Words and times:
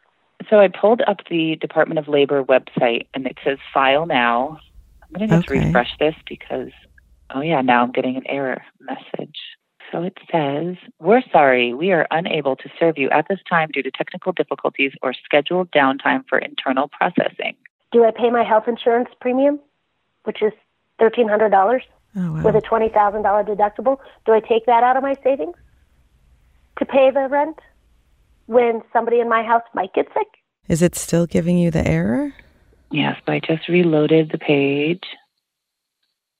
So 0.48 0.60
I 0.60 0.69
pulled 0.69 1.03
up 1.09 1.22
the 1.28 1.56
Department 1.56 1.98
of 1.98 2.06
Labor 2.06 2.44
website 2.44 3.09
and 3.15 3.26
it 3.26 3.37
says 3.42 3.59
file 3.75 4.06
now. 4.06 4.60
I'm 5.15 5.19
going 5.19 5.31
to 5.31 5.37
just 5.37 5.50
Okay. 5.50 5.67
refresh 5.67 5.91
this 5.99 6.15
because, 6.28 6.71
oh 7.34 7.41
yeah, 7.41 7.61
now 7.61 7.83
I'm 7.83 7.93
getting 7.93 8.17
an 8.17 8.27
error 8.28 8.62
message. 8.81 9.37
So 9.91 10.03
it 10.03 10.17
says, 10.31 10.77
We're 11.00 11.23
sorry, 11.33 11.75
we 11.75 11.93
are 11.93 12.06
unable 12.11 12.56
to 12.56 12.69
serve 12.81 12.97
you 12.97 13.11
at 13.11 13.27
this 13.28 13.41
time 13.49 13.69
due 13.72 13.83
to 13.83 13.91
technical 13.91 14.33
difficulties 14.33 14.93
or 15.03 15.12
scheduled 15.25 15.71
downtime 15.71 16.25
for 16.28 16.39
internal 16.39 16.89
processing. 16.89 17.56
Do 17.93 18.05
I 18.05 18.11
pay 18.11 18.31
my 18.31 18.43
health 18.43 18.65
insurance 18.69 19.11
premium, 19.21 19.61
which 20.25 20.43
is 20.43 20.53
$1,300 21.01 21.81
Oh, 22.15 22.33
wow. 22.33 22.43
with 22.43 22.55
a 22.55 22.61
$20,000 22.61 22.93
deductible? 23.47 23.99
Do 24.25 24.33
I 24.33 24.41
take 24.41 24.65
that 24.67 24.83
out 24.83 24.97
of 24.97 25.03
my 25.03 25.15
savings 25.22 25.56
to 26.78 26.87
pay 26.87 27.11
the 27.11 27.28
rent 27.31 27.59
when 28.47 28.83
somebody 28.93 29.21
in 29.21 29.28
my 29.28 29.43
house 29.43 29.62
might 29.75 29.93
get 29.95 30.06
sick? 30.15 30.28
Is 30.69 30.81
it 30.81 30.95
still 30.95 31.27
giving 31.27 31.59
you 31.59 31.71
the 31.71 31.87
error? 31.87 32.33
Yes, 32.92 33.16
but 33.25 33.32
I 33.32 33.41
just 33.41 33.69
reloaded 33.69 34.30
the 34.30 34.38
page. 34.38 35.04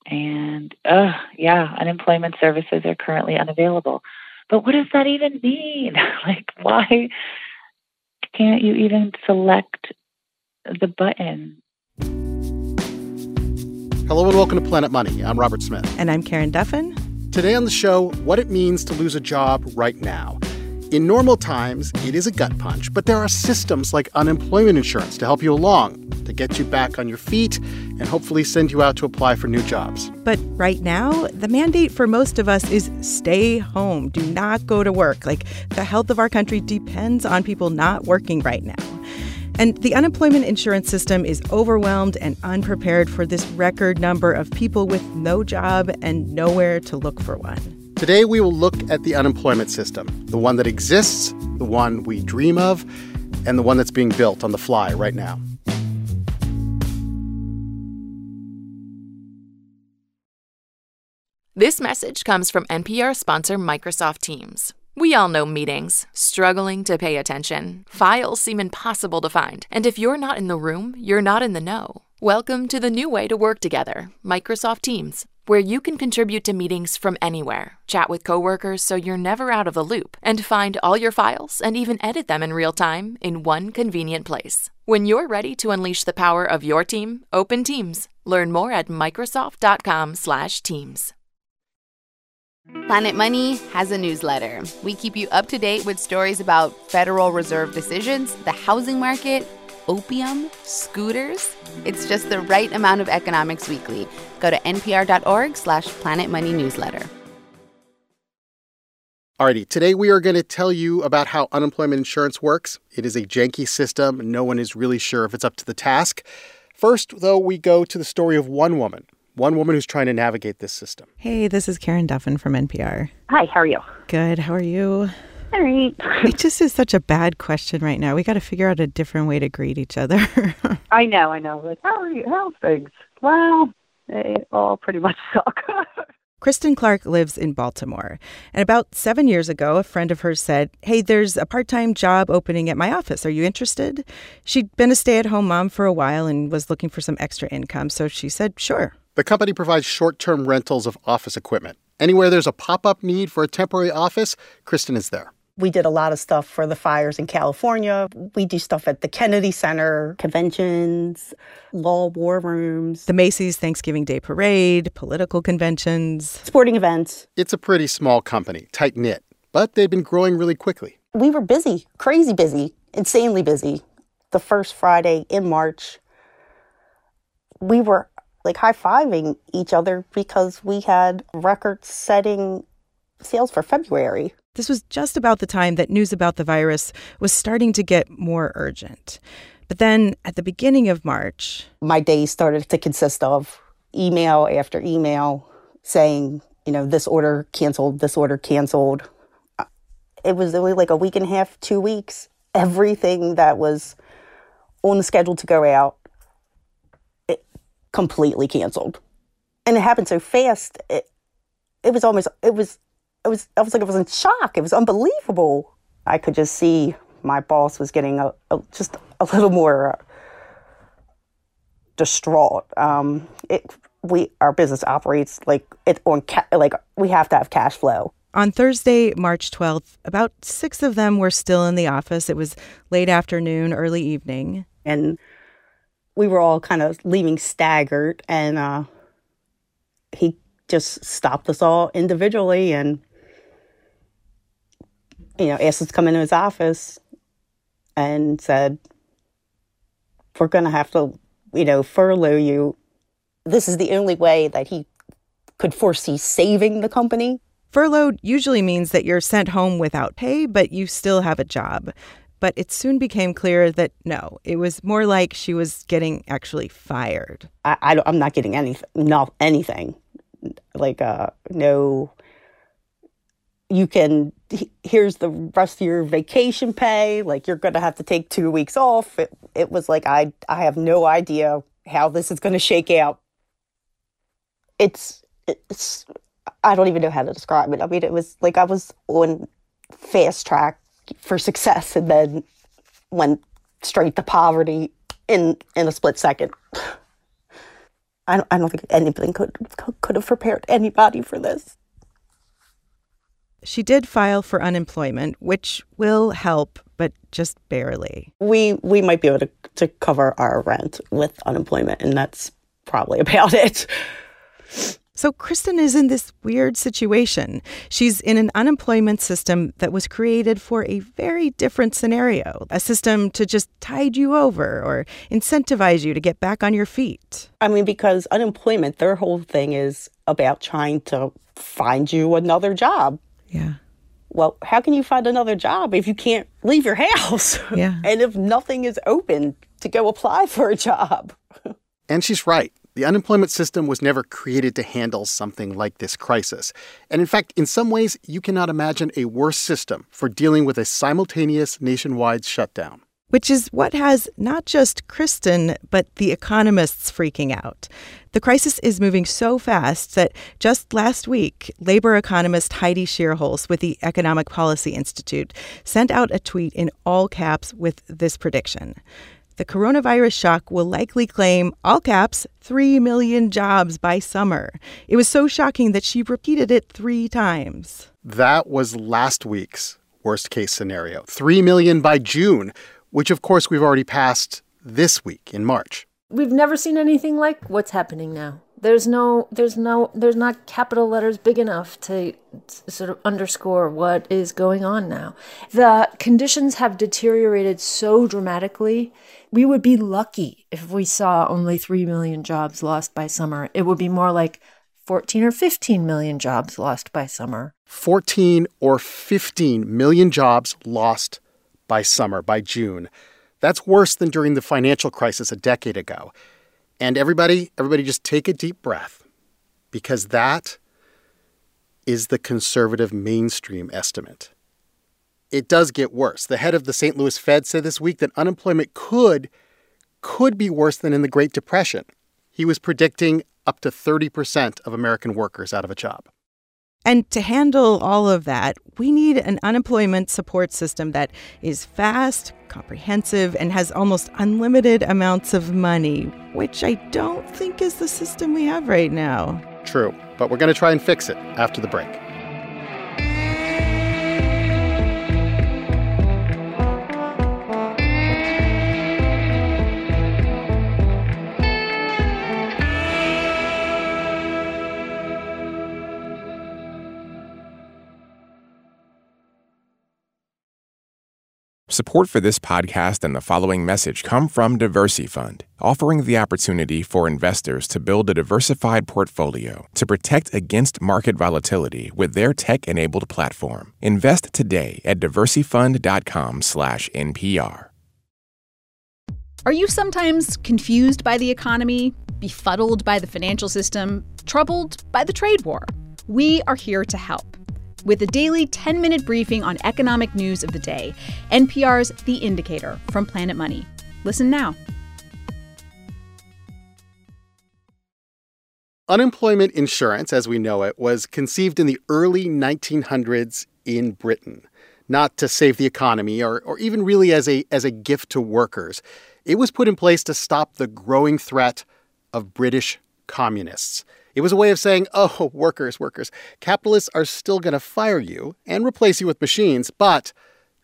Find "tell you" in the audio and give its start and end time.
110.45-111.03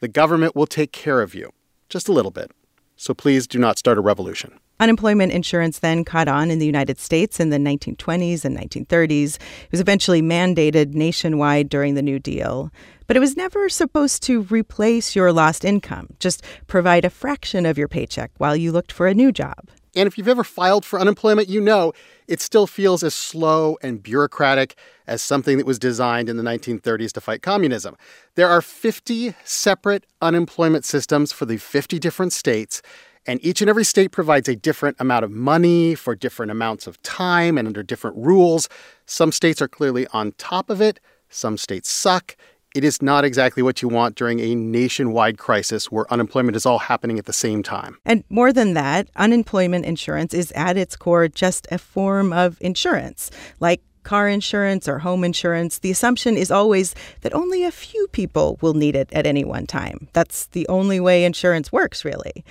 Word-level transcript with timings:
the 0.00 0.08
government 0.08 0.54
will 0.54 0.66
take 0.66 0.92
care 0.92 1.22
of 1.22 1.34
you 1.34 1.50
just 1.88 2.08
a 2.08 2.12
little 2.12 2.30
bit. 2.30 2.50
So 2.96 3.14
please 3.14 3.46
do 3.46 3.58
not 3.58 3.78
start 3.78 3.96
a 3.96 4.00
revolution. 4.00 4.58
Unemployment 4.80 5.32
insurance 5.32 5.80
then 5.80 6.04
caught 6.04 6.28
on 6.28 6.50
in 6.50 6.58
the 6.58 6.66
United 6.66 6.98
States 6.98 7.40
in 7.40 7.50
the 7.50 7.56
1920s 7.56 8.44
and 8.44 8.56
1930s. 8.56 9.36
It 9.36 9.72
was 9.72 9.80
eventually 9.80 10.22
mandated 10.22 10.94
nationwide 10.94 11.68
during 11.68 11.94
the 11.94 12.02
New 12.02 12.18
Deal. 12.18 12.70
But 13.06 13.16
it 13.16 13.20
was 13.20 13.36
never 13.36 13.68
supposed 13.68 14.22
to 14.24 14.42
replace 14.42 15.16
your 15.16 15.32
lost 15.32 15.64
income, 15.64 16.08
just 16.20 16.44
provide 16.66 17.04
a 17.04 17.10
fraction 17.10 17.66
of 17.66 17.78
your 17.78 17.88
paycheck 17.88 18.30
while 18.36 18.54
you 18.54 18.70
looked 18.70 18.92
for 18.92 19.08
a 19.08 19.14
new 19.14 19.32
job. 19.32 19.68
And 19.98 20.06
if 20.06 20.16
you've 20.16 20.28
ever 20.28 20.44
filed 20.44 20.84
for 20.84 21.00
unemployment, 21.00 21.48
you 21.48 21.60
know 21.60 21.92
it 22.28 22.40
still 22.40 22.68
feels 22.68 23.02
as 23.02 23.14
slow 23.14 23.76
and 23.82 24.00
bureaucratic 24.00 24.76
as 25.08 25.22
something 25.22 25.58
that 25.58 25.66
was 25.66 25.78
designed 25.78 26.28
in 26.28 26.36
the 26.36 26.42
1930s 26.44 27.10
to 27.12 27.20
fight 27.20 27.42
communism. 27.42 27.96
There 28.36 28.48
are 28.48 28.62
50 28.62 29.34
separate 29.42 30.06
unemployment 30.22 30.84
systems 30.84 31.32
for 31.32 31.46
the 31.46 31.56
50 31.56 31.98
different 31.98 32.32
states, 32.32 32.80
and 33.26 33.44
each 33.44 33.60
and 33.60 33.68
every 33.68 33.84
state 33.84 34.12
provides 34.12 34.48
a 34.48 34.54
different 34.54 34.96
amount 35.00 35.24
of 35.24 35.32
money 35.32 35.96
for 35.96 36.14
different 36.14 36.52
amounts 36.52 36.86
of 36.86 37.02
time 37.02 37.58
and 37.58 37.66
under 37.66 37.82
different 37.82 38.16
rules. 38.16 38.68
Some 39.04 39.32
states 39.32 39.60
are 39.60 39.68
clearly 39.68 40.06
on 40.12 40.32
top 40.38 40.70
of 40.70 40.80
it, 40.80 41.00
some 41.28 41.56
states 41.56 41.90
suck. 41.90 42.36
It 42.74 42.84
is 42.84 43.00
not 43.00 43.24
exactly 43.24 43.62
what 43.62 43.80
you 43.80 43.88
want 43.88 44.14
during 44.14 44.40
a 44.40 44.54
nationwide 44.54 45.38
crisis 45.38 45.90
where 45.90 46.10
unemployment 46.12 46.54
is 46.54 46.66
all 46.66 46.78
happening 46.78 47.18
at 47.18 47.24
the 47.24 47.32
same 47.32 47.62
time. 47.62 47.96
And 48.04 48.24
more 48.28 48.52
than 48.52 48.74
that, 48.74 49.08
unemployment 49.16 49.86
insurance 49.86 50.34
is 50.34 50.52
at 50.52 50.76
its 50.76 50.94
core 50.94 51.28
just 51.28 51.66
a 51.70 51.78
form 51.78 52.32
of 52.32 52.58
insurance, 52.60 53.30
like 53.58 53.80
car 54.02 54.28
insurance 54.28 54.88
or 54.88 54.98
home 54.98 55.22
insurance, 55.22 55.80
the 55.80 55.90
assumption 55.90 56.36
is 56.36 56.50
always 56.50 56.94
that 57.20 57.34
only 57.34 57.64
a 57.64 57.70
few 57.70 58.06
people 58.08 58.58
will 58.62 58.72
need 58.74 58.96
it 58.96 59.08
at 59.12 59.26
any 59.26 59.44
one 59.44 59.66
time. 59.66 60.08
That's 60.14 60.46
the 60.46 60.66
only 60.68 60.98
way 60.98 61.24
insurance 61.24 61.70
works, 61.70 62.04
really. 62.06 62.44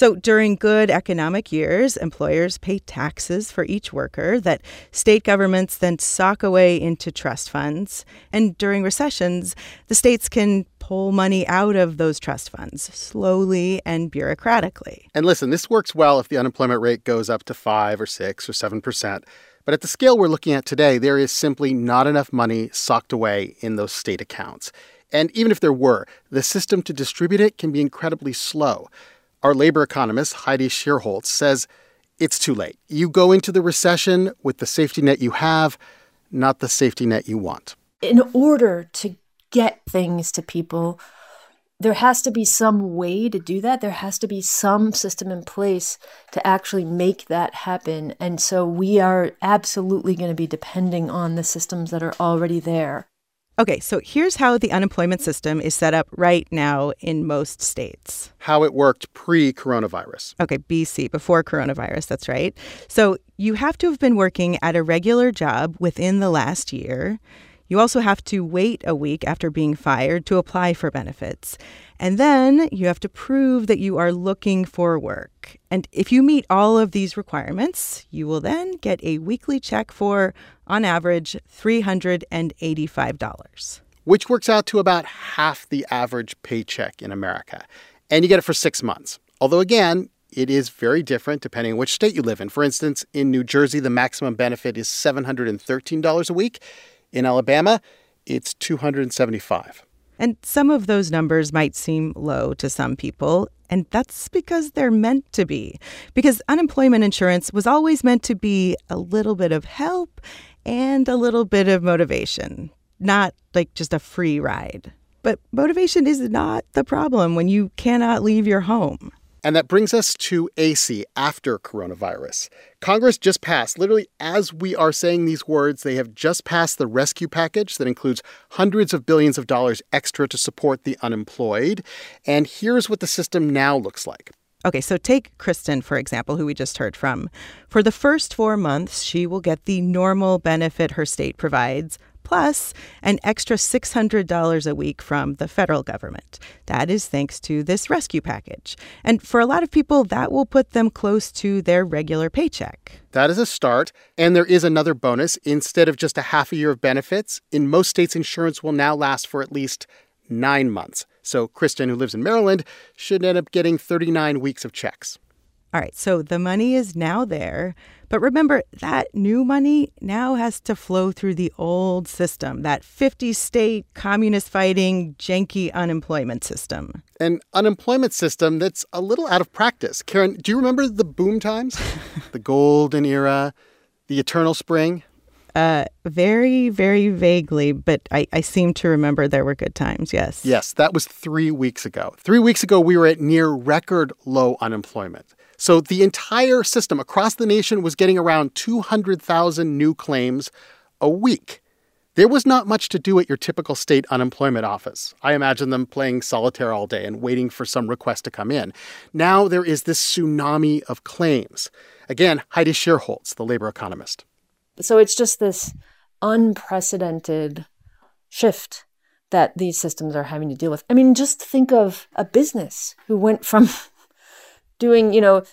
So 0.00 0.14
during 0.14 0.56
good 0.56 0.90
economic 0.90 1.52
years, 1.52 1.98
employers 1.98 2.56
pay 2.56 2.78
taxes 2.78 3.52
for 3.52 3.66
each 3.66 3.92
worker 3.92 4.40
that 4.40 4.62
state 4.92 5.24
governments 5.24 5.76
then 5.76 5.98
sock 5.98 6.42
away 6.42 6.80
into 6.80 7.12
trust 7.12 7.50
funds. 7.50 8.06
And 8.32 8.56
during 8.56 8.82
recessions, 8.82 9.54
the 9.88 9.94
states 9.94 10.26
can 10.26 10.64
pull 10.78 11.12
money 11.12 11.46
out 11.48 11.76
of 11.76 11.98
those 11.98 12.18
trust 12.18 12.48
funds 12.48 12.84
slowly 12.84 13.82
and 13.84 14.10
bureaucratically. 14.10 15.04
And 15.14 15.26
listen, 15.26 15.50
this 15.50 15.68
works 15.68 15.94
well 15.94 16.18
if 16.18 16.28
the 16.28 16.38
unemployment 16.38 16.80
rate 16.80 17.04
goes 17.04 17.28
up 17.28 17.44
to 17.44 17.52
5 17.52 18.00
or 18.00 18.06
6 18.06 18.48
or 18.48 18.52
7%. 18.52 19.22
But 19.66 19.74
at 19.74 19.82
the 19.82 19.86
scale 19.86 20.16
we're 20.16 20.28
looking 20.28 20.54
at 20.54 20.64
today, 20.64 20.96
there 20.96 21.18
is 21.18 21.30
simply 21.30 21.74
not 21.74 22.06
enough 22.06 22.32
money 22.32 22.70
socked 22.72 23.12
away 23.12 23.54
in 23.60 23.76
those 23.76 23.92
state 23.92 24.22
accounts. 24.22 24.72
And 25.12 25.30
even 25.32 25.52
if 25.52 25.60
there 25.60 25.74
were, 25.74 26.06
the 26.30 26.42
system 26.42 26.80
to 26.84 26.94
distribute 26.94 27.42
it 27.42 27.58
can 27.58 27.70
be 27.70 27.82
incredibly 27.82 28.32
slow. 28.32 28.88
Our 29.42 29.54
labor 29.54 29.82
economist, 29.82 30.34
Heidi 30.34 30.68
Shierholz, 30.68 31.26
says 31.26 31.66
it's 32.18 32.38
too 32.38 32.54
late. 32.54 32.78
You 32.88 33.08
go 33.08 33.32
into 33.32 33.50
the 33.50 33.62
recession 33.62 34.32
with 34.42 34.58
the 34.58 34.66
safety 34.66 35.00
net 35.00 35.20
you 35.20 35.30
have, 35.30 35.78
not 36.30 36.58
the 36.58 36.68
safety 36.68 37.06
net 37.06 37.26
you 37.26 37.38
want. 37.38 37.74
In 38.02 38.22
order 38.34 38.88
to 38.92 39.16
get 39.50 39.80
things 39.88 40.30
to 40.32 40.42
people, 40.42 41.00
there 41.80 41.94
has 41.94 42.20
to 42.22 42.30
be 42.30 42.44
some 42.44 42.94
way 42.94 43.30
to 43.30 43.38
do 43.38 43.62
that. 43.62 43.80
There 43.80 43.90
has 43.90 44.18
to 44.18 44.26
be 44.26 44.42
some 44.42 44.92
system 44.92 45.30
in 45.30 45.44
place 45.44 45.98
to 46.32 46.46
actually 46.46 46.84
make 46.84 47.24
that 47.26 47.54
happen. 47.54 48.14
And 48.20 48.38
so 48.38 48.66
we 48.66 49.00
are 49.00 49.32
absolutely 49.40 50.14
going 50.14 50.30
to 50.30 50.34
be 50.34 50.46
depending 50.46 51.08
on 51.08 51.36
the 51.36 51.44
systems 51.44 51.90
that 51.90 52.02
are 52.02 52.14
already 52.20 52.60
there. 52.60 53.06
Okay, 53.60 53.78
so 53.78 54.00
here's 54.02 54.36
how 54.36 54.56
the 54.56 54.72
unemployment 54.72 55.20
system 55.20 55.60
is 55.60 55.74
set 55.74 55.92
up 55.92 56.08
right 56.12 56.48
now 56.50 56.92
in 57.00 57.26
most 57.26 57.60
states. 57.60 58.32
How 58.38 58.64
it 58.64 58.72
worked 58.72 59.12
pre 59.12 59.52
coronavirus. 59.52 60.34
Okay, 60.40 60.56
BC, 60.56 61.10
before 61.10 61.44
coronavirus, 61.44 62.06
that's 62.06 62.26
right. 62.26 62.56
So 62.88 63.18
you 63.36 63.52
have 63.52 63.76
to 63.76 63.90
have 63.90 63.98
been 63.98 64.16
working 64.16 64.56
at 64.62 64.76
a 64.76 64.82
regular 64.82 65.30
job 65.30 65.76
within 65.78 66.20
the 66.20 66.30
last 66.30 66.72
year. 66.72 67.20
You 67.68 67.78
also 67.78 68.00
have 68.00 68.24
to 68.24 68.42
wait 68.42 68.82
a 68.86 68.94
week 68.94 69.26
after 69.26 69.50
being 69.50 69.74
fired 69.74 70.24
to 70.26 70.38
apply 70.38 70.72
for 70.72 70.90
benefits. 70.90 71.58
And 72.00 72.16
then 72.16 72.66
you 72.72 72.86
have 72.86 72.98
to 73.00 73.10
prove 73.10 73.66
that 73.66 73.78
you 73.78 73.98
are 73.98 74.10
looking 74.10 74.64
for 74.64 74.98
work. 74.98 75.58
And 75.70 75.86
if 75.92 76.10
you 76.10 76.22
meet 76.22 76.46
all 76.48 76.78
of 76.78 76.92
these 76.92 77.18
requirements, 77.18 78.06
you 78.10 78.26
will 78.26 78.40
then 78.40 78.72
get 78.78 79.04
a 79.04 79.18
weekly 79.18 79.60
check 79.60 79.92
for, 79.92 80.32
on 80.70 80.84
average, 80.84 81.36
$385. 81.52 83.80
Which 84.04 84.30
works 84.30 84.48
out 84.48 84.66
to 84.66 84.78
about 84.78 85.04
half 85.04 85.68
the 85.68 85.84
average 85.90 86.40
paycheck 86.42 87.02
in 87.02 87.12
America. 87.12 87.64
And 88.08 88.24
you 88.24 88.28
get 88.28 88.38
it 88.38 88.42
for 88.42 88.54
six 88.54 88.82
months. 88.82 89.18
Although, 89.40 89.60
again, 89.60 90.08
it 90.32 90.48
is 90.48 90.68
very 90.68 91.02
different 91.02 91.42
depending 91.42 91.72
on 91.72 91.78
which 91.78 91.92
state 91.92 92.14
you 92.14 92.22
live 92.22 92.40
in. 92.40 92.48
For 92.48 92.62
instance, 92.62 93.04
in 93.12 93.30
New 93.30 93.44
Jersey, 93.44 93.80
the 93.80 93.90
maximum 93.90 94.34
benefit 94.34 94.78
is 94.78 94.88
$713 94.88 96.30
a 96.30 96.32
week. 96.32 96.62
In 97.12 97.26
Alabama, 97.26 97.80
it's 98.26 98.54
275. 98.54 99.84
And 100.18 100.36
some 100.42 100.70
of 100.70 100.86
those 100.86 101.10
numbers 101.10 101.52
might 101.52 101.74
seem 101.74 102.12
low 102.14 102.52
to 102.54 102.68
some 102.68 102.94
people, 102.94 103.48
and 103.70 103.86
that's 103.90 104.28
because 104.28 104.72
they're 104.72 104.90
meant 104.90 105.32
to 105.32 105.46
be. 105.46 105.78
Because 106.12 106.42
unemployment 106.46 107.04
insurance 107.04 107.54
was 107.54 107.66
always 107.66 108.04
meant 108.04 108.22
to 108.24 108.34
be 108.34 108.76
a 108.90 108.98
little 108.98 109.34
bit 109.34 109.50
of 109.50 109.64
help 109.64 110.20
and 110.64 111.08
a 111.08 111.16
little 111.16 111.44
bit 111.44 111.68
of 111.68 111.82
motivation, 111.82 112.70
not 112.98 113.34
like 113.54 113.72
just 113.74 113.94
a 113.94 113.98
free 113.98 114.40
ride. 114.40 114.92
But 115.22 115.38
motivation 115.52 116.06
is 116.06 116.20
not 116.20 116.64
the 116.72 116.84
problem 116.84 117.34
when 117.34 117.48
you 117.48 117.70
cannot 117.76 118.22
leave 118.22 118.46
your 118.46 118.62
home. 118.62 119.12
And 119.42 119.56
that 119.56 119.68
brings 119.68 119.94
us 119.94 120.12
to 120.14 120.50
AC 120.58 121.06
after 121.16 121.58
coronavirus. 121.58 122.50
Congress 122.80 123.16
just 123.16 123.40
passed, 123.40 123.78
literally 123.78 124.06
as 124.18 124.52
we 124.52 124.76
are 124.76 124.92
saying 124.92 125.24
these 125.24 125.48
words, 125.48 125.82
they 125.82 125.94
have 125.94 126.14
just 126.14 126.44
passed 126.44 126.76
the 126.76 126.86
rescue 126.86 127.28
package 127.28 127.78
that 127.78 127.88
includes 127.88 128.22
hundreds 128.50 128.92
of 128.92 129.06
billions 129.06 129.38
of 129.38 129.46
dollars 129.46 129.80
extra 129.92 130.28
to 130.28 130.36
support 130.36 130.84
the 130.84 130.98
unemployed. 131.00 131.82
And 132.26 132.46
here's 132.46 132.90
what 132.90 133.00
the 133.00 133.06
system 133.06 133.48
now 133.48 133.76
looks 133.76 134.06
like 134.06 134.30
Okay, 134.64 134.82
so 134.82 134.98
take 134.98 135.36
Kristen, 135.38 135.80
for 135.80 135.96
example, 135.96 136.36
who 136.36 136.44
we 136.44 136.52
just 136.52 136.76
heard 136.76 136.94
from. 136.94 137.30
For 137.66 137.82
the 137.82 137.92
first 137.92 138.34
four 138.34 138.58
months, 138.58 139.02
she 139.02 139.26
will 139.26 139.40
get 139.40 139.64
the 139.64 139.80
normal 139.80 140.38
benefit 140.38 140.92
her 140.92 141.06
state 141.06 141.38
provides, 141.38 141.98
plus 142.24 142.74
an 143.02 143.18
extra 143.24 143.56
$600 143.56 144.70
a 144.70 144.74
week 144.74 145.00
from 145.00 145.36
the 145.36 145.48
federal 145.48 145.82
government. 145.82 146.38
That 146.66 146.90
is 146.90 147.08
thanks 147.08 147.40
to 147.40 147.62
this 147.62 147.88
rescue 147.88 148.20
package. 148.20 148.76
And 149.02 149.22
for 149.22 149.40
a 149.40 149.46
lot 149.46 149.62
of 149.62 149.70
people, 149.70 150.04
that 150.04 150.30
will 150.30 150.46
put 150.46 150.70
them 150.70 150.90
close 150.90 151.32
to 151.32 151.62
their 151.62 151.84
regular 151.84 152.28
paycheck. 152.28 153.00
That 153.12 153.30
is 153.30 153.38
a 153.38 153.46
start. 153.46 153.92
And 154.18 154.36
there 154.36 154.44
is 154.44 154.62
another 154.62 154.92
bonus. 154.92 155.38
Instead 155.38 155.88
of 155.88 155.96
just 155.96 156.18
a 156.18 156.22
half 156.22 156.52
a 156.52 156.56
year 156.56 156.70
of 156.70 156.82
benefits, 156.82 157.40
in 157.50 157.66
most 157.68 157.88
states, 157.88 158.14
insurance 158.14 158.62
will 158.62 158.72
now 158.72 158.94
last 158.94 159.26
for 159.26 159.42
at 159.42 159.52
least 159.52 159.86
nine 160.28 160.70
months. 160.70 161.06
So 161.22 161.48
Kristen, 161.48 161.88
who 161.88 161.94
lives 161.94 162.14
in 162.14 162.22
Maryland, 162.22 162.64
should 162.96 163.24
end 163.24 163.38
up 163.38 163.50
getting 163.50 163.78
39 163.78 164.40
weeks 164.40 164.64
of 164.64 164.72
checks. 164.72 165.18
All 165.72 165.80
right, 165.80 165.94
so 165.94 166.20
the 166.20 166.40
money 166.40 166.74
is 166.74 166.96
now 166.96 167.24
there. 167.24 167.76
But 168.08 168.18
remember, 168.18 168.64
that 168.80 169.06
new 169.14 169.44
money 169.44 169.92
now 170.00 170.34
has 170.34 170.60
to 170.62 170.74
flow 170.74 171.12
through 171.12 171.36
the 171.36 171.52
old 171.58 172.08
system, 172.08 172.62
that 172.62 172.82
50 172.82 173.32
state 173.32 173.86
communist 173.94 174.48
fighting, 174.48 175.14
janky 175.16 175.72
unemployment 175.72 176.42
system. 176.42 177.04
An 177.20 177.38
unemployment 177.54 178.12
system 178.12 178.58
that's 178.58 178.84
a 178.92 179.00
little 179.00 179.28
out 179.28 179.40
of 179.40 179.52
practice. 179.52 180.02
Karen, 180.02 180.34
do 180.34 180.50
you 180.50 180.56
remember 180.56 180.88
the 180.88 181.04
boom 181.04 181.38
times? 181.38 181.80
the 182.32 182.40
golden 182.40 183.04
era, 183.04 183.54
the 184.08 184.18
eternal 184.18 184.54
spring? 184.54 185.04
Uh, 185.54 185.84
very, 186.04 186.68
very 186.68 187.08
vaguely, 187.08 187.72
but 187.72 188.08
I, 188.10 188.26
I 188.32 188.40
seem 188.40 188.74
to 188.74 188.88
remember 188.88 189.26
there 189.28 189.44
were 189.44 189.54
good 189.54 189.74
times, 189.74 190.12
yes. 190.12 190.44
Yes, 190.44 190.72
that 190.74 190.92
was 190.92 191.06
three 191.06 191.50
weeks 191.50 191.84
ago. 191.84 192.14
Three 192.18 192.38
weeks 192.38 192.62
ago, 192.62 192.80
we 192.80 192.96
were 192.96 193.06
at 193.06 193.20
near 193.20 193.48
record 193.48 194.12
low 194.24 194.56
unemployment. 194.60 195.34
So 195.56 195.80
the 195.80 196.02
entire 196.02 196.62
system 196.62 196.98
across 196.98 197.34
the 197.34 197.46
nation 197.46 197.82
was 197.82 197.94
getting 197.94 198.16
around 198.16 198.54
200,000 198.54 199.76
new 199.76 199.94
claims 199.94 200.50
a 201.00 201.08
week. 201.10 201.62
There 202.14 202.28
was 202.28 202.44
not 202.44 202.66
much 202.66 202.88
to 202.90 202.98
do 202.98 203.18
at 203.18 203.28
your 203.28 203.36
typical 203.36 203.74
state 203.74 204.04
unemployment 204.10 204.66
office. 204.66 205.14
I 205.22 205.34
imagine 205.34 205.70
them 205.70 205.86
playing 205.86 206.22
solitaire 206.22 206.72
all 206.72 206.86
day 206.86 207.04
and 207.04 207.22
waiting 207.22 207.50
for 207.50 207.64
some 207.64 207.88
request 207.88 208.24
to 208.24 208.30
come 208.30 208.50
in. 208.50 208.72
Now 209.12 209.48
there 209.48 209.64
is 209.64 209.84
this 209.84 210.00
tsunami 210.00 210.82
of 210.84 211.04
claims. 211.04 211.70
Again, 212.08 212.42
Heidi 212.50 212.72
Shierholz, 212.72 213.34
the 213.34 213.44
labor 213.44 213.68
economist. 213.68 214.24
So 214.80 214.98
it's 214.98 215.14
just 215.14 215.38
this 215.38 215.74
unprecedented 216.22 217.66
shift 218.28 218.84
that 219.30 219.56
these 219.56 219.78
systems 219.78 220.16
are 220.16 220.24
having 220.24 220.48
to 220.48 220.54
deal 220.54 220.70
with. 220.70 220.84
I 220.90 220.94
mean, 220.94 221.14
just 221.14 221.40
think 221.40 221.72
of 221.72 222.08
a 222.16 222.24
business 222.24 222.94
who 223.06 223.16
went 223.16 223.44
from 223.44 223.68
doing, 224.78 225.12
you 225.12 225.20
know, 225.20 225.44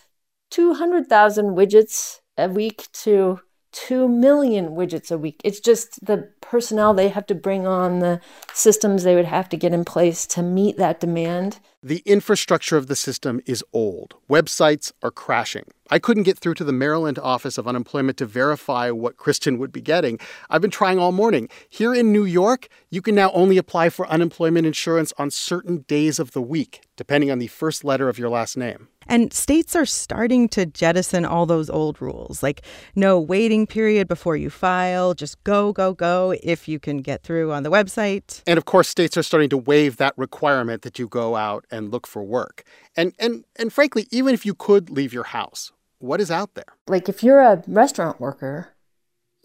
200,000 0.51 1.55
widgets 1.55 2.21
a 2.37 2.49
week 2.49 2.87
to 2.93 3.39
2 3.71 4.07
million 4.07 4.69
widgets 4.69 5.11
a 5.11 5.17
week. 5.17 5.41
It's 5.43 5.59
just 5.59 6.05
the 6.05 6.29
personnel 6.41 6.93
they 6.93 7.09
have 7.09 7.25
to 7.27 7.35
bring 7.35 7.67
on, 7.67 7.99
the 7.99 8.21
systems 8.53 9.03
they 9.03 9.15
would 9.15 9.25
have 9.25 9.49
to 9.49 9.57
get 9.57 9.73
in 9.73 9.85
place 9.85 10.25
to 10.27 10.41
meet 10.41 10.77
that 10.77 10.99
demand. 10.99 11.59
The 11.83 12.01
infrastructure 12.05 12.77
of 12.77 12.87
the 12.87 12.95
system 12.95 13.39
is 13.45 13.63
old. 13.73 14.15
Websites 14.29 14.91
are 15.03 15.11
crashing. 15.11 15.65
I 15.89 15.99
couldn't 15.99 16.23
get 16.23 16.37
through 16.37 16.55
to 16.55 16.63
the 16.63 16.73
Maryland 16.73 17.19
Office 17.19 17.57
of 17.57 17.67
Unemployment 17.67 18.17
to 18.17 18.25
verify 18.25 18.89
what 18.89 19.17
Kristen 19.17 19.57
would 19.57 19.71
be 19.71 19.81
getting. 19.81 20.19
I've 20.49 20.61
been 20.61 20.71
trying 20.71 20.99
all 20.99 21.11
morning. 21.11 21.47
Here 21.69 21.93
in 21.93 22.11
New 22.11 22.25
York, 22.25 22.67
you 22.89 23.01
can 23.01 23.15
now 23.15 23.31
only 23.31 23.57
apply 23.57 23.89
for 23.89 24.07
unemployment 24.07 24.65
insurance 24.65 25.13
on 25.17 25.29
certain 25.31 25.85
days 25.87 26.19
of 26.19 26.31
the 26.31 26.41
week, 26.41 26.81
depending 26.95 27.31
on 27.31 27.39
the 27.39 27.47
first 27.47 27.83
letter 27.83 28.09
of 28.09 28.19
your 28.19 28.29
last 28.29 28.57
name. 28.57 28.89
And 29.07 29.31
states 29.33 29.75
are 29.75 29.85
starting 29.85 30.49
to 30.49 30.65
jettison 30.65 31.25
all 31.25 31.45
those 31.45 31.69
old 31.69 32.01
rules, 32.01 32.43
like 32.43 32.61
no 32.95 33.19
waiting 33.19 33.67
period 33.67 34.07
before 34.07 34.35
you 34.35 34.49
file, 34.49 35.13
just 35.13 35.43
go, 35.43 35.71
go, 35.73 35.93
go 35.93 36.35
if 36.43 36.67
you 36.67 36.79
can 36.79 36.97
get 36.97 37.23
through 37.23 37.51
on 37.51 37.63
the 37.63 37.71
website. 37.71 38.41
And 38.45 38.57
of 38.57 38.65
course, 38.65 38.87
states 38.87 39.17
are 39.17 39.23
starting 39.23 39.49
to 39.49 39.57
waive 39.57 39.97
that 39.97 40.13
requirement 40.17 40.81
that 40.81 40.99
you 40.99 41.07
go 41.07 41.35
out 41.35 41.65
and 41.71 41.91
look 41.91 42.07
for 42.07 42.23
work. 42.23 42.63
And 42.95 43.13
and 43.19 43.45
and 43.55 43.71
frankly, 43.71 44.07
even 44.11 44.33
if 44.33 44.45
you 44.45 44.53
could 44.53 44.89
leave 44.89 45.13
your 45.13 45.25
house, 45.25 45.71
what 45.99 46.21
is 46.21 46.31
out 46.31 46.53
there? 46.55 46.75
Like 46.87 47.09
if 47.09 47.23
you're 47.23 47.41
a 47.41 47.63
restaurant 47.67 48.19
worker, 48.19 48.69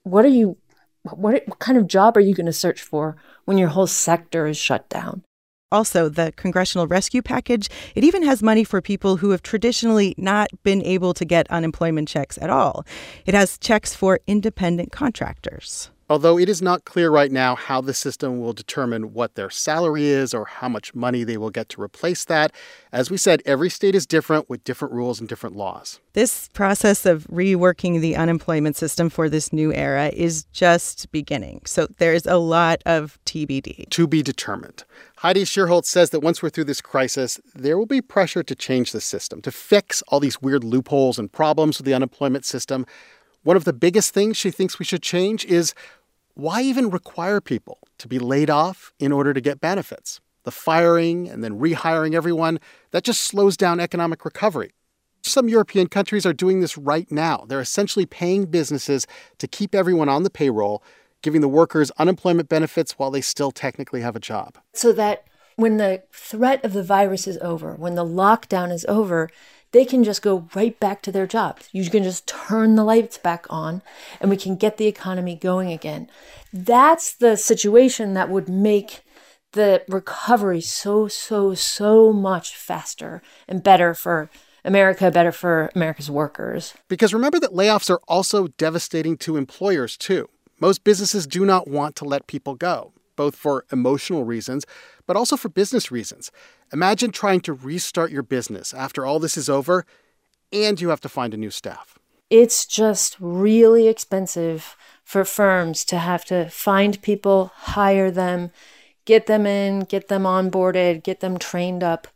what 0.02 0.24
are 0.24 0.28
you 0.28 0.56
what, 1.02 1.18
what 1.18 1.58
kind 1.58 1.78
of 1.78 1.86
job 1.86 2.16
are 2.16 2.20
you 2.20 2.34
going 2.34 2.46
to 2.46 2.52
search 2.52 2.80
for 2.80 3.16
when 3.44 3.58
your 3.58 3.68
whole 3.68 3.86
sector 3.86 4.46
is 4.46 4.56
shut 4.56 4.88
down? 4.88 5.24
Also, 5.72 6.10
the 6.10 6.32
Congressional 6.36 6.86
Rescue 6.86 7.22
Package, 7.22 7.70
it 7.94 8.04
even 8.04 8.22
has 8.24 8.42
money 8.42 8.62
for 8.62 8.82
people 8.82 9.16
who 9.16 9.30
have 9.30 9.42
traditionally 9.42 10.14
not 10.18 10.50
been 10.62 10.82
able 10.82 11.14
to 11.14 11.24
get 11.24 11.50
unemployment 11.50 12.08
checks 12.08 12.36
at 12.42 12.50
all. 12.50 12.84
It 13.24 13.32
has 13.32 13.56
checks 13.56 13.94
for 13.94 14.20
independent 14.26 14.92
contractors. 14.92 15.90
Although 16.12 16.38
it 16.38 16.50
is 16.50 16.60
not 16.60 16.84
clear 16.84 17.10
right 17.10 17.32
now 17.32 17.54
how 17.56 17.80
the 17.80 17.94
system 17.94 18.38
will 18.38 18.52
determine 18.52 19.14
what 19.14 19.34
their 19.34 19.48
salary 19.48 20.04
is 20.04 20.34
or 20.34 20.44
how 20.44 20.68
much 20.68 20.94
money 20.94 21.24
they 21.24 21.38
will 21.38 21.48
get 21.48 21.70
to 21.70 21.80
replace 21.80 22.26
that. 22.26 22.52
As 22.92 23.10
we 23.10 23.16
said, 23.16 23.40
every 23.46 23.70
state 23.70 23.94
is 23.94 24.04
different 24.04 24.50
with 24.50 24.62
different 24.62 24.92
rules 24.92 25.20
and 25.20 25.26
different 25.26 25.56
laws. 25.56 26.00
This 26.12 26.50
process 26.52 27.06
of 27.06 27.26
reworking 27.28 28.02
the 28.02 28.14
unemployment 28.14 28.76
system 28.76 29.08
for 29.08 29.30
this 29.30 29.54
new 29.54 29.72
era 29.72 30.10
is 30.12 30.44
just 30.52 31.10
beginning. 31.12 31.62
So 31.64 31.86
there's 31.96 32.26
a 32.26 32.36
lot 32.36 32.82
of 32.84 33.18
TBD. 33.24 33.88
To 33.88 34.06
be 34.06 34.22
determined. 34.22 34.84
Heidi 35.16 35.44
Shierholz 35.44 35.86
says 35.86 36.10
that 36.10 36.20
once 36.20 36.42
we're 36.42 36.50
through 36.50 36.64
this 36.64 36.82
crisis, 36.82 37.40
there 37.54 37.78
will 37.78 37.86
be 37.86 38.02
pressure 38.02 38.42
to 38.42 38.54
change 38.54 38.92
the 38.92 39.00
system, 39.00 39.40
to 39.40 39.50
fix 39.50 40.02
all 40.08 40.20
these 40.20 40.42
weird 40.42 40.62
loopholes 40.62 41.18
and 41.18 41.32
problems 41.32 41.78
with 41.78 41.86
the 41.86 41.94
unemployment 41.94 42.44
system. 42.44 42.84
One 43.44 43.56
of 43.56 43.64
the 43.64 43.72
biggest 43.72 44.14
things 44.14 44.36
she 44.36 44.52
thinks 44.52 44.78
we 44.78 44.84
should 44.84 45.02
change 45.02 45.44
is 45.46 45.74
why 46.34 46.62
even 46.62 46.90
require 46.90 47.40
people 47.40 47.78
to 47.98 48.08
be 48.08 48.18
laid 48.18 48.50
off 48.50 48.92
in 48.98 49.12
order 49.12 49.34
to 49.34 49.40
get 49.40 49.60
benefits? 49.60 50.20
The 50.44 50.50
firing 50.50 51.28
and 51.28 51.44
then 51.44 51.58
rehiring 51.58 52.14
everyone, 52.14 52.58
that 52.90 53.04
just 53.04 53.22
slows 53.22 53.56
down 53.56 53.80
economic 53.80 54.24
recovery. 54.24 54.72
Some 55.22 55.48
European 55.48 55.86
countries 55.86 56.26
are 56.26 56.32
doing 56.32 56.60
this 56.60 56.76
right 56.76 57.10
now. 57.12 57.44
They're 57.46 57.60
essentially 57.60 58.06
paying 58.06 58.46
businesses 58.46 59.06
to 59.38 59.46
keep 59.46 59.74
everyone 59.74 60.08
on 60.08 60.24
the 60.24 60.30
payroll, 60.30 60.82
giving 61.22 61.42
the 61.42 61.48
workers 61.48 61.92
unemployment 61.92 62.48
benefits 62.48 62.98
while 62.98 63.12
they 63.12 63.20
still 63.20 63.52
technically 63.52 64.00
have 64.00 64.16
a 64.16 64.20
job. 64.20 64.58
So 64.72 64.92
that 64.94 65.24
when 65.54 65.76
the 65.76 66.02
threat 66.12 66.64
of 66.64 66.72
the 66.72 66.82
virus 66.82 67.28
is 67.28 67.38
over, 67.38 67.74
when 67.74 67.94
the 67.94 68.04
lockdown 68.04 68.72
is 68.72 68.84
over, 68.88 69.28
they 69.72 69.84
can 69.84 70.04
just 70.04 70.22
go 70.22 70.48
right 70.54 70.78
back 70.78 71.02
to 71.02 71.12
their 71.12 71.26
jobs. 71.26 71.68
You 71.72 71.88
can 71.90 72.02
just 72.02 72.26
turn 72.26 72.76
the 72.76 72.84
lights 72.84 73.18
back 73.18 73.46
on 73.50 73.82
and 74.20 74.30
we 74.30 74.36
can 74.36 74.56
get 74.56 74.76
the 74.76 74.86
economy 74.86 75.34
going 75.34 75.72
again. 75.72 76.08
That's 76.52 77.14
the 77.14 77.36
situation 77.36 78.14
that 78.14 78.28
would 78.28 78.48
make 78.48 79.00
the 79.52 79.82
recovery 79.88 80.60
so, 80.60 81.08
so, 81.08 81.54
so 81.54 82.12
much 82.12 82.56
faster 82.56 83.22
and 83.48 83.62
better 83.62 83.94
for 83.94 84.30
America, 84.64 85.10
better 85.10 85.32
for 85.32 85.70
America's 85.74 86.10
workers. 86.10 86.74
Because 86.88 87.12
remember 87.12 87.40
that 87.40 87.52
layoffs 87.52 87.90
are 87.90 88.00
also 88.08 88.48
devastating 88.48 89.16
to 89.18 89.36
employers, 89.36 89.96
too. 89.96 90.28
Most 90.60 90.84
businesses 90.84 91.26
do 91.26 91.44
not 91.44 91.66
want 91.66 91.96
to 91.96 92.04
let 92.04 92.28
people 92.28 92.54
go, 92.54 92.92
both 93.16 93.34
for 93.34 93.64
emotional 93.72 94.24
reasons, 94.24 94.64
but 95.06 95.16
also 95.16 95.36
for 95.36 95.48
business 95.48 95.90
reasons. 95.90 96.30
Imagine 96.72 97.10
trying 97.10 97.40
to 97.42 97.52
restart 97.52 98.10
your 98.10 98.22
business 98.22 98.72
after 98.72 99.04
all 99.04 99.18
this 99.18 99.36
is 99.36 99.50
over 99.50 99.84
and 100.50 100.80
you 100.80 100.88
have 100.88 101.00
to 101.02 101.08
find 101.08 101.34
a 101.34 101.36
new 101.36 101.50
staff. 101.50 101.98
It's 102.30 102.64
just 102.64 103.16
really 103.20 103.88
expensive 103.88 104.74
for 105.04 105.24
firms 105.24 105.84
to 105.86 105.98
have 105.98 106.24
to 106.26 106.48
find 106.48 107.00
people, 107.02 107.52
hire 107.54 108.10
them, 108.10 108.50
get 109.04 109.26
them 109.26 109.44
in, 109.44 109.80
get 109.80 110.08
them 110.08 110.22
onboarded, 110.22 111.02
get 111.02 111.20
them 111.20 111.38
trained 111.38 111.82
up. 111.82 112.08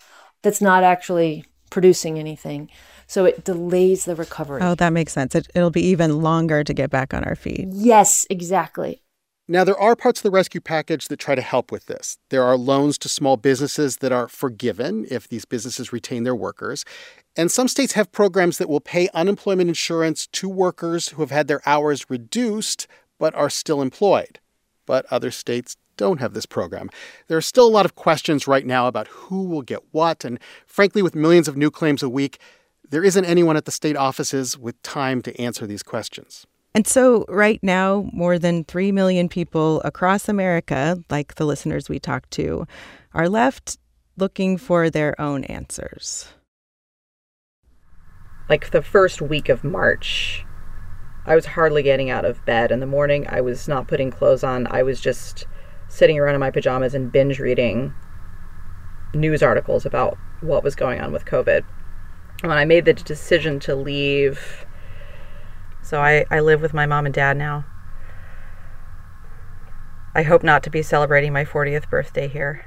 That's 0.42 0.62
not 0.62 0.82
actually 0.82 1.44
producing 1.70 2.18
anything. 2.18 2.70
So 3.06 3.26
it 3.26 3.44
delays 3.44 4.06
the 4.06 4.16
recovery. 4.16 4.62
Oh, 4.62 4.74
that 4.76 4.92
makes 4.92 5.12
sense. 5.12 5.34
It, 5.34 5.48
it'll 5.54 5.70
be 5.70 5.84
even 5.84 6.22
longer 6.22 6.64
to 6.64 6.72
get 6.72 6.90
back 6.90 7.12
on 7.12 7.24
our 7.24 7.36
feet. 7.36 7.68
Yes, 7.70 8.26
exactly. 8.30 9.02
Now, 9.48 9.62
there 9.62 9.78
are 9.78 9.94
parts 9.94 10.18
of 10.18 10.22
the 10.24 10.32
rescue 10.32 10.60
package 10.60 11.06
that 11.06 11.18
try 11.18 11.36
to 11.36 11.42
help 11.42 11.70
with 11.70 11.86
this. 11.86 12.18
There 12.30 12.42
are 12.42 12.56
loans 12.56 12.98
to 12.98 13.08
small 13.08 13.36
businesses 13.36 13.98
that 13.98 14.10
are 14.10 14.26
forgiven 14.26 15.06
if 15.08 15.28
these 15.28 15.44
businesses 15.44 15.92
retain 15.92 16.24
their 16.24 16.34
workers. 16.34 16.84
And 17.36 17.50
some 17.50 17.68
states 17.68 17.92
have 17.92 18.10
programs 18.10 18.58
that 18.58 18.68
will 18.68 18.80
pay 18.80 19.08
unemployment 19.14 19.68
insurance 19.68 20.26
to 20.28 20.48
workers 20.48 21.10
who 21.10 21.22
have 21.22 21.30
had 21.30 21.46
their 21.46 21.62
hours 21.64 22.10
reduced 22.10 22.88
but 23.18 23.34
are 23.36 23.50
still 23.50 23.80
employed. 23.82 24.40
But 24.84 25.06
other 25.10 25.30
states 25.30 25.76
don't 25.96 26.20
have 26.20 26.34
this 26.34 26.46
program. 26.46 26.90
There 27.28 27.38
are 27.38 27.42
still 27.42 27.66
a 27.66 27.70
lot 27.70 27.84
of 27.84 27.94
questions 27.94 28.48
right 28.48 28.66
now 28.66 28.88
about 28.88 29.06
who 29.08 29.44
will 29.44 29.62
get 29.62 29.80
what. 29.92 30.24
And 30.24 30.40
frankly, 30.66 31.02
with 31.02 31.14
millions 31.14 31.46
of 31.46 31.56
new 31.56 31.70
claims 31.70 32.02
a 32.02 32.08
week, 32.08 32.38
there 32.88 33.04
isn't 33.04 33.24
anyone 33.24 33.56
at 33.56 33.64
the 33.64 33.70
state 33.70 33.96
offices 33.96 34.58
with 34.58 34.80
time 34.82 35.22
to 35.22 35.40
answer 35.40 35.66
these 35.66 35.84
questions. 35.84 36.46
And 36.76 36.86
so, 36.86 37.24
right 37.30 37.58
now, 37.62 38.06
more 38.12 38.38
than 38.38 38.62
3 38.64 38.92
million 38.92 39.30
people 39.30 39.80
across 39.80 40.28
America, 40.28 41.02
like 41.08 41.36
the 41.36 41.46
listeners 41.46 41.88
we 41.88 41.98
talked 41.98 42.30
to, 42.32 42.66
are 43.14 43.30
left 43.30 43.78
looking 44.18 44.58
for 44.58 44.90
their 44.90 45.18
own 45.18 45.44
answers. 45.44 46.28
like 48.50 48.72
the 48.72 48.82
first 48.82 49.22
week 49.22 49.48
of 49.48 49.64
March, 49.64 50.44
I 51.24 51.34
was 51.34 51.46
hardly 51.46 51.82
getting 51.82 52.10
out 52.10 52.26
of 52.26 52.44
bed 52.44 52.70
in 52.70 52.80
the 52.80 52.86
morning. 52.86 53.26
I 53.26 53.40
was 53.40 53.66
not 53.66 53.88
putting 53.88 54.10
clothes 54.10 54.44
on. 54.44 54.66
I 54.70 54.82
was 54.82 55.00
just 55.00 55.46
sitting 55.88 56.18
around 56.18 56.34
in 56.34 56.40
my 56.40 56.50
pajamas 56.50 56.94
and 56.94 57.10
binge 57.10 57.38
reading 57.38 57.94
news 59.14 59.42
articles 59.42 59.86
about 59.86 60.18
what 60.42 60.62
was 60.62 60.74
going 60.74 61.00
on 61.00 61.10
with 61.10 61.24
COVID. 61.24 61.64
When 62.42 62.52
I 62.52 62.66
made 62.66 62.84
the 62.84 62.92
decision 62.92 63.60
to 63.60 63.74
leave, 63.74 64.66
so 65.86 66.00
I, 66.00 66.24
I 66.32 66.40
live 66.40 66.60
with 66.60 66.74
my 66.74 66.84
mom 66.84 67.06
and 67.06 67.14
dad 67.14 67.36
now. 67.36 67.64
I 70.16 70.22
hope 70.22 70.42
not 70.42 70.64
to 70.64 70.70
be 70.70 70.82
celebrating 70.82 71.32
my 71.32 71.44
40th 71.44 71.88
birthday 71.88 72.26
here. 72.26 72.66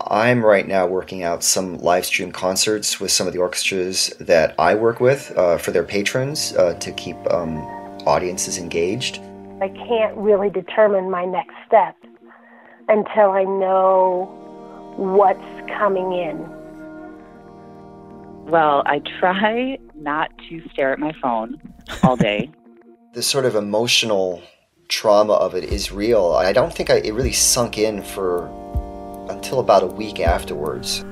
I'm 0.00 0.44
right 0.44 0.66
now 0.66 0.86
working 0.86 1.22
out 1.22 1.44
some 1.44 1.78
live 1.78 2.04
stream 2.04 2.32
concerts 2.32 2.98
with 2.98 3.12
some 3.12 3.28
of 3.28 3.32
the 3.32 3.38
orchestras 3.38 4.08
that 4.18 4.56
I 4.58 4.74
work 4.74 4.98
with 4.98 5.32
uh, 5.36 5.56
for 5.56 5.70
their 5.70 5.84
patrons 5.84 6.52
uh, 6.56 6.74
to 6.80 6.90
keep 6.92 7.16
um, 7.32 7.58
audiences 8.06 8.58
engaged. 8.58 9.20
I 9.62 9.68
can't 9.68 10.16
really 10.16 10.50
determine 10.50 11.10
my 11.10 11.24
next 11.24 11.54
step 11.64 11.96
until 12.88 13.30
I 13.30 13.44
know 13.44 14.26
what's 14.96 15.70
coming 15.78 16.12
in. 16.12 16.63
Well, 18.44 18.82
I 18.86 19.00
try 19.20 19.78
not 19.94 20.30
to 20.48 20.62
stare 20.70 20.92
at 20.92 20.98
my 20.98 21.12
phone 21.20 21.60
all 22.02 22.16
day. 22.16 22.50
the 23.14 23.22
sort 23.22 23.46
of 23.46 23.54
emotional 23.54 24.42
trauma 24.88 25.32
of 25.32 25.54
it 25.54 25.64
is 25.64 25.90
real. 25.90 26.32
I 26.32 26.52
don't 26.52 26.72
think 26.72 26.90
I, 26.90 26.96
it 26.96 27.14
really 27.14 27.32
sunk 27.32 27.78
in 27.78 28.02
for 28.02 28.46
until 29.30 29.60
about 29.60 29.82
a 29.82 29.86
week 29.86 30.20
afterwards. 30.20 31.04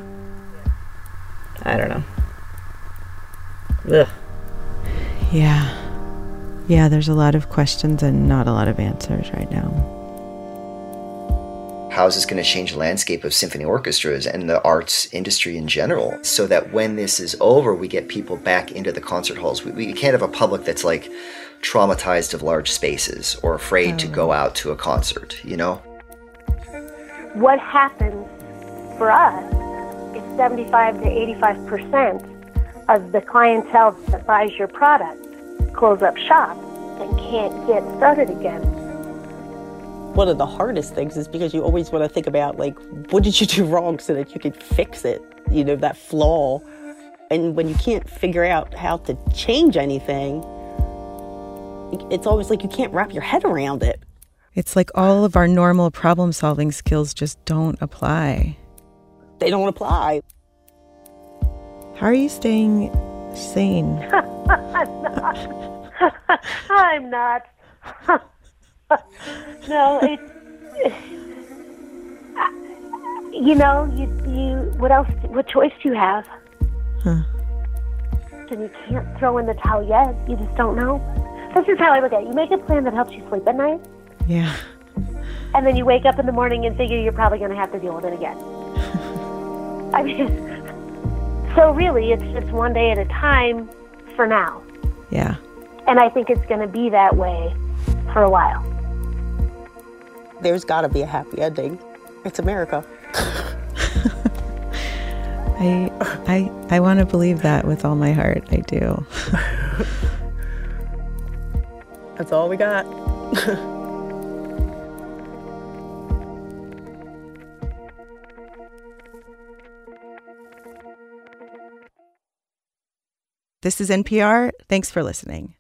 I 1.63 1.77
don't 1.77 1.89
know. 1.89 2.05
Ugh. 4.01 4.09
Yeah. 5.33 5.79
Yeah, 6.69 6.89
there's 6.89 7.09
a 7.09 7.15
lot 7.15 7.35
of 7.35 7.49
questions 7.49 8.03
and 8.03 8.29
not 8.29 8.47
a 8.47 8.53
lot 8.53 8.69
of 8.69 8.79
answers 8.79 9.31
right 9.33 9.51
now. 9.51 10.02
How 11.93 12.07
is 12.07 12.15
this 12.15 12.25
going 12.25 12.43
to 12.43 12.49
change 12.49 12.73
the 12.73 12.79
landscape 12.79 13.23
of 13.23 13.35
symphony 13.35 13.67
orchestras 13.67 14.27
and 14.27 14.49
the 14.49 14.63
arts 14.63 15.13
industry 15.13 15.59
in 15.59 15.69
general? 15.69 16.19
So 16.23 16.47
that 16.47 16.73
when 16.73 16.97
this 16.97 17.21
is 17.21 17.37
over, 17.39 17.75
we 17.75 17.87
get 17.87 18.09
people 18.09 18.39
back 18.39 18.73
into 18.73 18.93
the 18.93 19.01
concert 19.03 19.37
halls. 19.37 19.63
We, 19.63 19.73
we 19.73 19.93
can't 19.93 20.15
have 20.15 20.23
a 20.23 20.33
public 20.33 20.65
that's 20.65 20.85
like 20.85 21.13
traumatized 21.61 22.33
of 22.33 22.41
large 22.41 22.71
spaces 22.71 23.37
or 23.43 23.55
afraid 23.55 23.99
to 23.99 24.09
go 24.09 24.29
mm. 24.29 24.37
out 24.37 24.55
to 24.55 24.71
a 24.71 24.77
concert, 24.77 25.39
you 25.45 25.59
know? 25.59 25.75
What 27.35 27.59
happens 27.59 28.27
for 28.97 29.11
us 29.11 29.45
is 30.17 30.37
75 30.39 31.03
to 31.03 31.09
85 31.11 31.67
percent 31.67 32.25
of 32.89 33.13
the 33.13 33.21
clientele 33.21 33.93
that 34.09 34.27
buys 34.27 34.53
your 34.53 34.69
product 34.69 35.23
close 35.75 36.01
up 36.01 36.17
shop 36.17 36.57
and 37.01 37.19
can't 37.19 37.67
get 37.67 37.83
started 37.99 38.31
again. 38.31 38.63
One 40.15 40.29
of 40.29 40.37
the 40.37 40.47
hardest 40.47 40.95
things 40.95 41.17
is 41.17 41.27
because 41.27 41.55
you 41.55 41.63
always 41.63 41.91
want 41.91 42.05
to 42.05 42.09
think 42.09 42.27
about 42.27 42.59
like 42.59 42.77
what 43.11 43.23
did 43.23 43.41
you 43.41 43.47
do 43.47 43.65
wrong 43.73 43.99
so 43.99 44.15
that 44.15 44.35
you 44.35 44.41
could 44.41 44.61
fix 44.63 45.05
it, 45.05 45.23
you 45.51 45.65
know, 45.65 45.77
that 45.77 45.97
flaw. 45.97 46.61
And 47.31 47.57
when 47.57 47.67
you 47.67 47.75
can't 47.77 48.09
figure 48.09 48.45
out 48.45 48.75
how 48.75 48.99
to 48.99 49.17
change 49.35 49.79
anything, 49.79 50.45
it's 52.11 52.27
always 52.27 52.51
like 52.51 52.63
you 52.63 52.69
can't 52.69 52.93
wrap 52.93 53.13
your 53.13 53.23
head 53.23 53.45
around 53.45 53.83
it. 53.83 54.03
It's 54.55 54.77
like 54.77 54.91
all 54.95 55.25
of 55.25 55.35
our 55.35 55.49
normal 55.49 55.91
problem 55.91 56.33
solving 56.33 56.73
skills 56.73 57.15
just 57.15 57.43
don't 57.47 57.81
apply. 57.81 58.59
They 59.39 59.49
don't 59.49 59.69
apply. 59.69 60.21
How 61.97 62.09
are 62.09 62.15
you 62.15 62.29
staying 62.29 62.93
sane? 63.35 63.99
I'm 64.49 65.03
not. 65.03 65.49
I'm 66.69 67.11
not. 67.11 68.29
No, 69.69 69.99
it. 70.03 70.21
You 73.33 73.55
know, 73.55 73.91
you 73.97 74.07
you. 74.31 74.73
What 74.79 74.93
else? 74.93 75.09
What 75.29 75.49
choice 75.49 75.73
do 75.83 75.89
you 75.89 75.95
have? 75.95 76.27
Huh. 77.03 77.23
And 78.51 78.61
you 78.63 78.71
can't 78.87 79.19
throw 79.19 79.39
in 79.39 79.47
the 79.47 79.55
towel 79.55 79.83
yet. 79.87 80.15
You 80.29 80.37
just 80.37 80.55
don't 80.57 80.77
know. 80.77 81.01
This 81.55 81.67
is 81.69 81.79
how 81.79 81.93
I 81.93 82.01
look 82.01 82.13
at 82.13 82.23
it. 82.23 82.27
You 82.29 82.35
make 82.35 82.51
a 82.51 82.59
plan 82.59 82.85
that 82.85 82.93
helps 82.95 83.13
you 83.13 83.27
sleep 83.29 83.47
at 83.49 83.57
night, 83.57 83.81
Yeah. 84.27 84.55
and 85.55 85.67
then 85.67 85.77
you 85.77 85.85
wake 85.85 86.05
up 86.05 86.19
in 86.19 86.27
the 86.27 86.33
morning 86.33 86.67
and 86.67 86.77
figure 86.77 86.99
you're 86.99 87.13
probably 87.13 87.39
going 87.39 87.51
to 87.51 87.57
have 87.57 87.73
to 87.73 87.79
deal 87.79 87.95
with 87.95 88.05
it 88.05 88.13
again. 88.13 88.37
I 89.95 90.03
mean, 90.03 90.29
so 91.55 91.73
really, 91.73 92.13
it's 92.13 92.23
just 92.39 92.53
one 92.53 92.73
day 92.73 92.91
at 92.91 92.99
a 92.99 93.05
time 93.07 93.69
for 94.17 94.27
now. 94.27 94.63
Yeah. 95.11 95.37
And 95.87 95.99
I 95.99 96.09
think 96.09 96.31
it's 96.31 96.45
going 96.47 96.61
to 96.61 96.67
be 96.67 96.89
that 96.91 97.17
way 97.17 97.55
for 98.13 98.23
a 98.23 98.31
while. 98.31 98.63
There's 100.43 100.65
got 100.65 100.81
to 100.83 100.89
be 100.89 101.03
a 101.03 101.07
happy 101.07 101.41
ending. 101.41 101.79
It's 102.25 102.41
America. 102.41 102.85
I 105.59 105.91
I 106.27 106.51
I 106.71 106.81
want 106.81 106.99
to 106.99 107.07
believe 107.07 107.43
that 107.43 107.65
with 107.65 107.85
all 107.85 107.95
my 107.95 108.13
heart. 108.13 108.43
I 108.51 108.57
do. 108.57 109.07
That's 112.17 112.33
all 112.33 112.49
we 112.49 112.57
got. 112.57 112.85
This 123.63 123.81
is 123.81 123.91
NPR. 123.91 124.51
Thanks 124.69 124.91
for 124.91 125.05
listening. 125.05 125.55